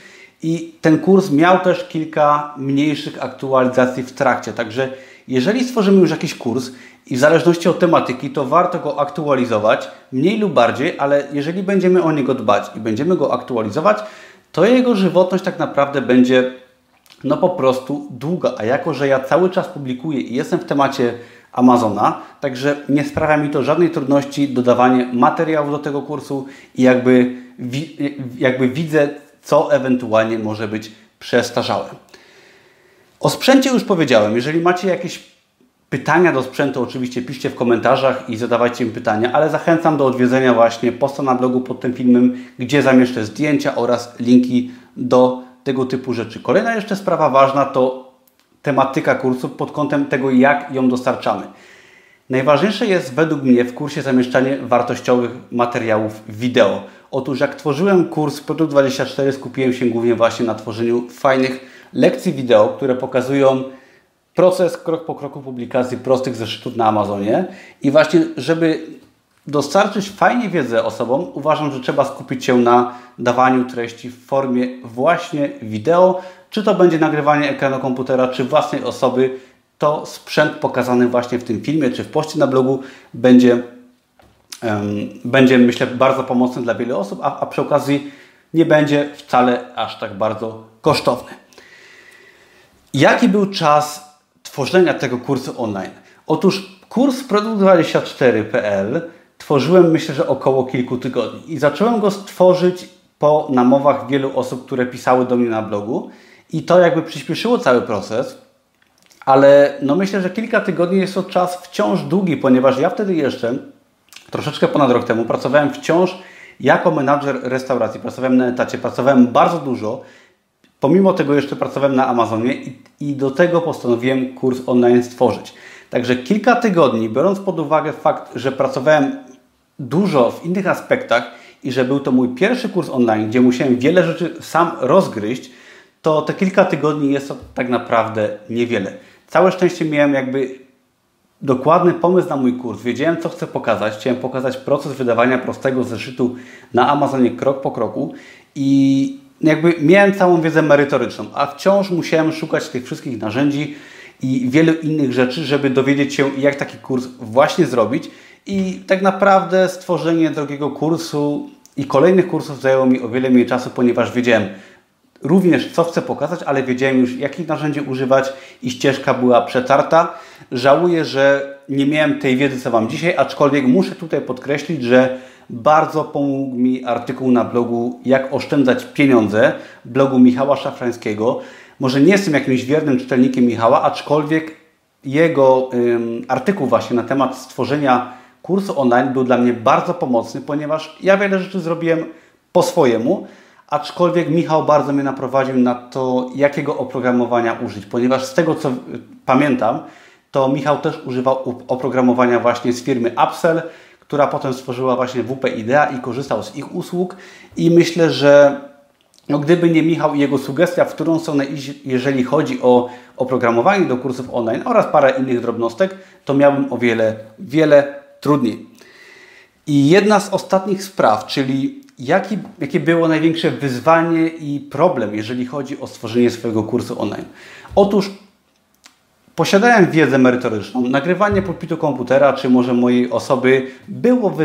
I 0.42 0.75
ten 0.81 0.99
kurs 0.99 1.31
miał 1.31 1.59
też 1.59 1.88
kilka 1.88 2.55
mniejszych 2.57 3.25
aktualizacji 3.25 4.03
w 4.03 4.12
trakcie. 4.12 4.53
Także 4.53 4.88
jeżeli 5.29 5.64
stworzymy 5.64 6.01
już 6.01 6.11
jakiś 6.11 6.35
kurs 6.35 6.71
i 7.07 7.16
w 7.16 7.18
zależności 7.18 7.68
od 7.68 7.79
tematyki, 7.79 8.31
to 8.31 8.44
warto 8.44 8.79
go 8.79 9.01
aktualizować 9.01 9.88
mniej 10.12 10.38
lub 10.38 10.53
bardziej, 10.53 10.99
ale 10.99 11.29
jeżeli 11.33 11.62
będziemy 11.62 12.03
o 12.03 12.12
niego 12.12 12.35
dbać 12.35 12.71
i 12.77 12.81
będziemy 12.81 13.16
go 13.16 13.33
aktualizować, 13.33 13.99
to 14.53 14.64
jego 14.64 14.94
żywotność 14.94 15.44
tak 15.44 15.59
naprawdę 15.59 16.03
będzie 16.03 16.53
no 17.25 17.37
po 17.37 17.51
prostu 17.51 18.07
długa. 18.11 18.55
A 18.59 18.65
jako, 18.65 18.95
że 18.95 19.09
ja 19.09 19.21
cały 19.21 19.51
czas 19.51 19.69
publikuję 19.69 20.21
i 20.21 20.35
jestem 20.35 20.59
w 20.59 20.65
temacie 20.65 21.15
Amazona, 21.53 22.21
także 22.41 22.77
nie 22.89 23.05
sprawia 23.05 23.37
mi 23.37 23.51
to 23.51 23.63
żadnej 23.63 23.91
trudności 23.91 24.49
dodawanie 24.49 25.09
materiałów 25.13 25.71
do 25.71 25.79
tego 25.79 26.03
kursu 26.03 26.47
i 26.75 26.83
jakby, 26.83 27.37
jakby 28.39 28.69
widzę, 28.69 29.09
co 29.43 29.73
ewentualnie 29.73 30.39
może 30.39 30.69
być 30.69 30.93
przestarzałe. 31.19 31.85
O 33.21 33.31
sprzęcie 33.31 33.71
już 33.71 33.85
powiedziałem. 33.85 34.37
Jeżeli 34.37 34.61
macie 34.61 34.89
jakieś 34.89 35.39
pytania 35.91 36.33
do 36.33 36.43
sprzętu, 36.43 36.83
oczywiście 36.83 37.23
piszcie 37.23 37.51
w 37.51 37.55
komentarzach 37.55 38.31
i 38.31 38.37
zadawajcie 38.37 38.85
mi 38.85 38.91
pytania, 38.91 39.33
ale 39.33 39.51
zachęcam 39.51 39.97
do 39.97 40.07
odwiedzenia 40.07 40.55
właśnie 40.55 40.93
posta 40.93 41.23
na 41.23 41.35
blogu 41.35 41.61
pod 41.61 41.81
tym 41.81 41.95
filmem, 41.95 42.37
gdzie 42.59 42.83
zamieszczę 42.83 43.25
zdjęcia 43.25 43.75
oraz 43.75 44.21
linki 44.21 44.71
do 44.97 45.48
tego 45.64 45.85
typu 45.85 46.14
rzeczy. 46.14 46.40
Kolejna 46.40 46.75
jeszcze 46.75 46.97
sprawa 46.97 47.31
ważna 47.31 47.64
to 47.64 48.12
tematyka 48.62 49.14
kursu 49.14 49.49
pod 49.49 49.73
kątem 49.73 50.07
tego, 50.07 50.31
jak 50.31 50.75
ją 50.75 50.88
dostarczamy. 50.88 51.42
Najważniejsze 52.31 52.87
jest 52.87 53.14
według 53.14 53.42
mnie 53.42 53.64
w 53.64 53.75
kursie 53.75 54.03
zamieszczanie 54.03 54.59
wartościowych 54.62 55.31
materiałów 55.53 56.23
wideo. 56.29 56.83
Otóż 57.11 57.40
jak 57.40 57.55
tworzyłem 57.55 58.09
kurs 58.09 58.40
Produkt 58.40 58.71
24 58.71 59.33
skupiłem 59.33 59.73
się 59.73 59.87
głównie 59.87 60.14
właśnie 60.14 60.47
na 60.47 60.55
tworzeniu 60.55 61.09
fajnych 61.09 61.61
lekcji 61.92 62.33
wideo, 62.33 62.68
które 62.68 62.94
pokazują 62.94 63.64
proces 64.35 64.77
krok 64.77 65.05
po 65.05 65.14
kroku 65.14 65.40
publikacji 65.40 65.99
prostych 65.99 66.37
zeszytów 66.37 66.77
na 66.77 66.87
Amazonie 66.87 67.44
i 67.83 67.90
właśnie 67.90 68.21
żeby 68.37 68.87
dostarczyć 69.49 70.11
fajnie 70.11 70.49
wiedzę 70.49 70.85
osobom, 70.85 71.27
uważam, 71.35 71.73
że 71.73 71.81
trzeba 71.81 72.05
skupić 72.05 72.45
się 72.45 72.57
na 72.59 72.95
dawaniu 73.19 73.65
treści 73.65 74.11
w 74.11 74.27
formie 74.27 74.69
właśnie 74.85 75.51
wideo, 75.63 76.23
czy 76.51 76.63
to 76.63 76.75
będzie 76.75 76.99
nagrywanie 76.99 77.51
ekranu 77.51 77.79
komputera, 77.79 78.29
czy 78.29 78.45
własnej 78.45 78.85
osoby, 78.85 79.39
to 79.79 80.07
sprzęt 80.07 80.53
pokazany 80.53 81.09
właśnie 81.09 81.39
w 81.39 81.45
tym 81.45 81.61
filmie, 81.61 81.91
czy 81.91 82.05
w 82.05 82.09
poście 82.09 82.39
na 82.39 82.47
blogu 82.47 82.83
będzie, 83.15 83.63
um, 84.63 85.09
będzie 85.25 85.59
myślę, 85.59 85.87
bardzo 85.87 86.25
pomocny 86.25 86.63
dla 86.63 86.75
wielu 86.75 86.99
osób, 86.99 87.21
a, 87.23 87.41
a 87.41 87.47
przy 87.47 87.63
okazji 87.63 88.11
nie 88.55 88.65
będzie 88.65 89.09
wcale 89.17 89.75
aż 89.75 89.99
tak 89.99 90.15
bardzo 90.15 90.65
kosztowny. 90.81 91.31
Jaki 92.95 93.29
był 93.29 93.47
czas 93.47 94.19
tworzenia 94.43 94.95
tego 94.95 95.19
kursu 95.19 95.63
online? 95.63 95.91
Otóż 96.27 96.79
kurs 96.89 97.29
produkt24.pl 97.29 99.11
tworzyłem 99.49 99.91
myślę, 99.91 100.15
że 100.15 100.29
około 100.29 100.65
kilku 100.65 100.97
tygodni. 100.97 101.53
I 101.53 101.59
zacząłem 101.59 102.01
go 102.01 102.11
stworzyć 102.11 102.89
po 103.19 103.49
namowach 103.51 104.09
wielu 104.09 104.39
osób, 104.39 104.67
które 104.67 104.87
pisały 104.87 105.27
do 105.27 105.37
mnie 105.37 105.51
na 105.51 105.63
blogu. 105.63 106.11
I 106.53 106.63
to 106.63 106.81
jakby 106.81 107.03
przyspieszyło 107.03 107.59
cały 107.59 107.83
proces, 107.83 108.39
ale 109.25 109.79
no 109.83 109.97
myślę, 109.97 110.21
że 110.21 110.31
kilka 110.31 110.61
tygodni 110.61 110.99
jest 110.99 111.15
to 111.15 111.23
czas 111.23 111.57
wciąż 111.57 112.03
długi, 112.03 112.37
ponieważ 112.37 112.79
ja 112.79 112.91
wtedy 112.91 113.15
jeszcze, 113.15 113.55
troszeczkę 114.31 114.69
ponad 114.69 114.91
rok 114.91 115.05
temu, 115.05 115.25
pracowałem 115.25 115.71
wciąż 115.71 116.19
jako 116.61 116.91
menadżer 116.91 117.41
restauracji, 117.43 118.01
pracowałem 118.01 118.37
na 118.37 118.47
etacie, 118.47 118.79
pracowałem 118.79 119.27
bardzo 119.27 119.59
dużo, 119.59 120.01
pomimo 120.81 121.13
tego 121.13 121.35
jeszcze 121.35 121.57
pracowałem 121.57 121.97
na 121.97 122.07
Amazonie 122.07 122.55
i, 122.55 122.79
i 123.01 123.17
do 123.17 123.31
tego 123.31 123.61
postanowiłem 123.61 124.35
kurs 124.35 124.61
online 124.67 125.03
stworzyć. 125.03 125.55
Także 125.91 126.17
kilka 126.17 126.57
tygodni, 126.57 127.09
biorąc 127.09 127.39
pod 127.39 127.59
uwagę 127.59 127.93
fakt, 127.93 128.31
że 128.35 128.53
pracowałem 128.53 129.29
dużo 129.79 130.31
w 130.31 130.47
innych 130.47 130.67
aspektach 130.67 131.31
i 131.64 131.73
że 131.73 131.85
był 131.85 132.01
to 132.01 132.12
mój 132.12 132.29
pierwszy 132.29 132.69
kurs 132.69 132.88
online, 132.91 133.29
gdzie 133.29 133.41
musiałem 133.41 133.79
wiele 133.79 134.05
rzeczy 134.05 134.35
sam 134.41 134.71
rozgryźć, 134.81 135.51
to 136.03 136.23
te 136.23 136.35
kilka 136.35 136.64
tygodni 136.64 137.12
jest 137.12 137.29
to 137.29 137.37
tak 137.55 137.69
naprawdę 137.69 138.38
niewiele. 138.51 138.93
Całe 139.27 139.53
szczęście 139.53 139.85
miałem 139.85 140.14
jakby 140.14 140.59
dokładny 141.43 141.95
pomysł 141.95 142.29
na 142.29 142.37
mój 142.37 142.53
kurs. 142.53 142.83
Wiedziałem, 142.83 143.17
co 143.23 143.29
chcę 143.29 143.47
pokazać. 143.47 143.95
Chciałem 143.95 144.21
pokazać 144.21 144.57
proces 144.57 144.93
wydawania 144.93 145.38
prostego 145.38 145.85
zeszytu 145.85 146.37
na 146.75 146.88
Amazonie 146.88 147.31
krok 147.31 147.61
po 147.61 147.71
kroku 147.71 148.14
i 148.55 149.19
jakby 149.41 149.75
miałem 149.81 150.14
całą 150.14 150.41
wiedzę 150.41 150.62
merytoryczną, 150.62 151.25
a 151.35 151.47
wciąż 151.47 151.91
musiałem 151.91 152.33
szukać 152.33 152.69
tych 152.69 152.85
wszystkich 152.85 153.21
narzędzi 153.21 153.75
i 154.23 154.47
wielu 154.51 154.73
innych 154.73 155.12
rzeczy, 155.12 155.45
żeby 155.45 155.71
dowiedzieć 155.71 156.14
się, 156.14 156.31
jak 156.38 156.55
taki 156.57 156.79
kurs 156.79 157.07
właśnie 157.21 157.67
zrobić. 157.67 158.11
I 158.51 158.81
tak 158.87 159.03
naprawdę 159.03 159.69
stworzenie 159.69 160.31
drugiego 160.31 160.71
kursu 160.71 161.51
i 161.77 161.85
kolejnych 161.85 162.29
kursów 162.29 162.61
zajęło 162.61 162.87
mi 162.87 163.03
o 163.03 163.09
wiele 163.09 163.31
mniej 163.31 163.47
czasu, 163.47 163.71
ponieważ 163.71 164.13
wiedziałem, 164.13 164.49
również 165.23 165.73
co 165.73 165.85
chcę 165.85 166.03
pokazać, 166.03 166.43
ale 166.43 166.63
wiedziałem 166.63 167.01
już 167.01 167.17
jakich 167.17 167.49
narzędzi 167.49 167.81
używać 167.81 168.33
i 168.63 168.71
ścieżka 168.71 169.15
była 169.15 169.43
przetarta. 169.43 170.15
Żałuję, 170.53 171.05
że 171.05 171.55
nie 171.69 171.87
miałem 171.87 172.19
tej 172.19 172.37
wiedzy, 172.37 172.61
co 172.61 172.71
mam 172.71 172.89
dzisiaj, 172.89 173.17
aczkolwiek 173.17 173.67
muszę 173.67 173.95
tutaj 173.95 174.21
podkreślić, 174.21 174.83
że 174.83 175.19
bardzo 175.51 176.05
pomógł 176.05 176.57
mi 176.57 176.85
artykuł 176.85 177.31
na 177.31 177.45
blogu 177.45 178.01
Jak 178.05 178.35
oszczędzać 178.35 178.85
pieniądze, 178.95 179.53
blogu 179.85 180.19
Michała 180.19 180.57
Szafrańskiego. 180.57 181.41
Może 181.81 182.01
nie 182.01 182.13
jestem 182.13 182.35
jakimś 182.35 182.65
wiernym 182.65 182.99
czytelnikiem 182.99 183.45
Michała, 183.45 183.83
aczkolwiek 183.83 184.57
jego 185.05 185.71
ym, 185.75 186.25
artykuł 186.29 186.67
właśnie 186.67 186.97
na 186.97 187.03
temat 187.03 187.39
stworzenia 187.39 188.19
kursu 188.42 188.81
online 188.81 189.12
był 189.12 189.24
dla 189.24 189.38
mnie 189.38 189.53
bardzo 189.53 189.94
pomocny, 189.94 190.40
ponieważ 190.40 190.96
ja 191.01 191.16
wiele 191.16 191.38
rzeczy 191.38 191.61
zrobiłem 191.61 192.05
po 192.53 192.62
swojemu, 192.62 193.27
aczkolwiek 193.68 194.31
Michał 194.31 194.64
bardzo 194.64 194.92
mnie 194.92 195.03
naprowadził 195.03 195.57
na 195.57 195.74
to, 195.74 196.31
jakiego 196.35 196.79
oprogramowania 196.79 197.53
użyć, 197.53 197.87
ponieważ 197.87 198.24
z 198.24 198.35
tego 198.35 198.55
co 198.55 198.70
pamiętam, 199.27 199.81
to 200.31 200.48
Michał 200.48 200.79
też 200.79 201.01
używał 201.07 201.59
oprogramowania 201.68 202.40
właśnie 202.40 202.72
z 202.72 202.83
firmy 202.83 203.14
Upsell, 203.29 203.62
która 204.01 204.27
potem 204.27 204.55
stworzyła 204.55 204.96
właśnie 204.96 205.22
WP 205.22 205.48
Idea 205.57 205.87
i 205.87 206.01
korzystał 206.01 206.42
z 206.42 206.57
ich 206.57 206.74
usług. 206.74 207.16
I 207.57 207.70
myślę, 207.70 208.11
że 208.11 208.61
no, 209.29 209.38
gdyby 209.38 209.70
nie 209.70 209.83
Michał 209.83 210.14
i 210.14 210.20
jego 210.20 210.38
sugestia, 210.38 210.85
w 210.85 210.94
którą 210.94 211.18
stronę 211.18 211.44
iść, 211.44 211.74
jeżeli 211.85 212.24
chodzi 212.24 212.62
o 212.62 212.88
oprogramowanie 213.16 213.87
do 213.87 213.96
kursów 213.96 214.29
online 214.33 214.62
oraz 214.64 214.87
parę 214.87 215.11
innych 215.18 215.40
drobnostek, 215.40 215.94
to 216.24 216.35
miałbym 216.35 216.72
o 216.72 216.79
wiele, 216.79 217.16
wiele 217.38 217.94
trudniej. 218.21 218.67
I 219.67 219.89
jedna 219.89 220.21
z 220.21 220.29
ostatnich 220.29 220.85
spraw, 220.85 221.27
czyli 221.27 221.81
jaki, 221.99 222.39
jakie 222.59 222.81
było 222.81 223.09
największe 223.09 223.51
wyzwanie 223.51 224.29
i 224.29 224.61
problem, 224.61 225.15
jeżeli 225.15 225.47
chodzi 225.47 225.81
o 225.81 225.87
stworzenie 225.87 226.31
swojego 226.31 226.63
kursu 226.63 227.01
online? 227.03 227.25
Otóż 227.75 228.11
posiadałem 229.35 229.91
wiedzę 229.91 230.19
merytoryczną. 230.19 230.89
Nagrywanie 230.89 231.43
pulpitu 231.43 231.77
komputera, 231.77 232.33
czy 232.33 232.51
może 232.51 232.75
mojej 232.75 233.11
osoby 233.11 233.67
było 233.89 234.31
wyzwaniem 234.31 234.37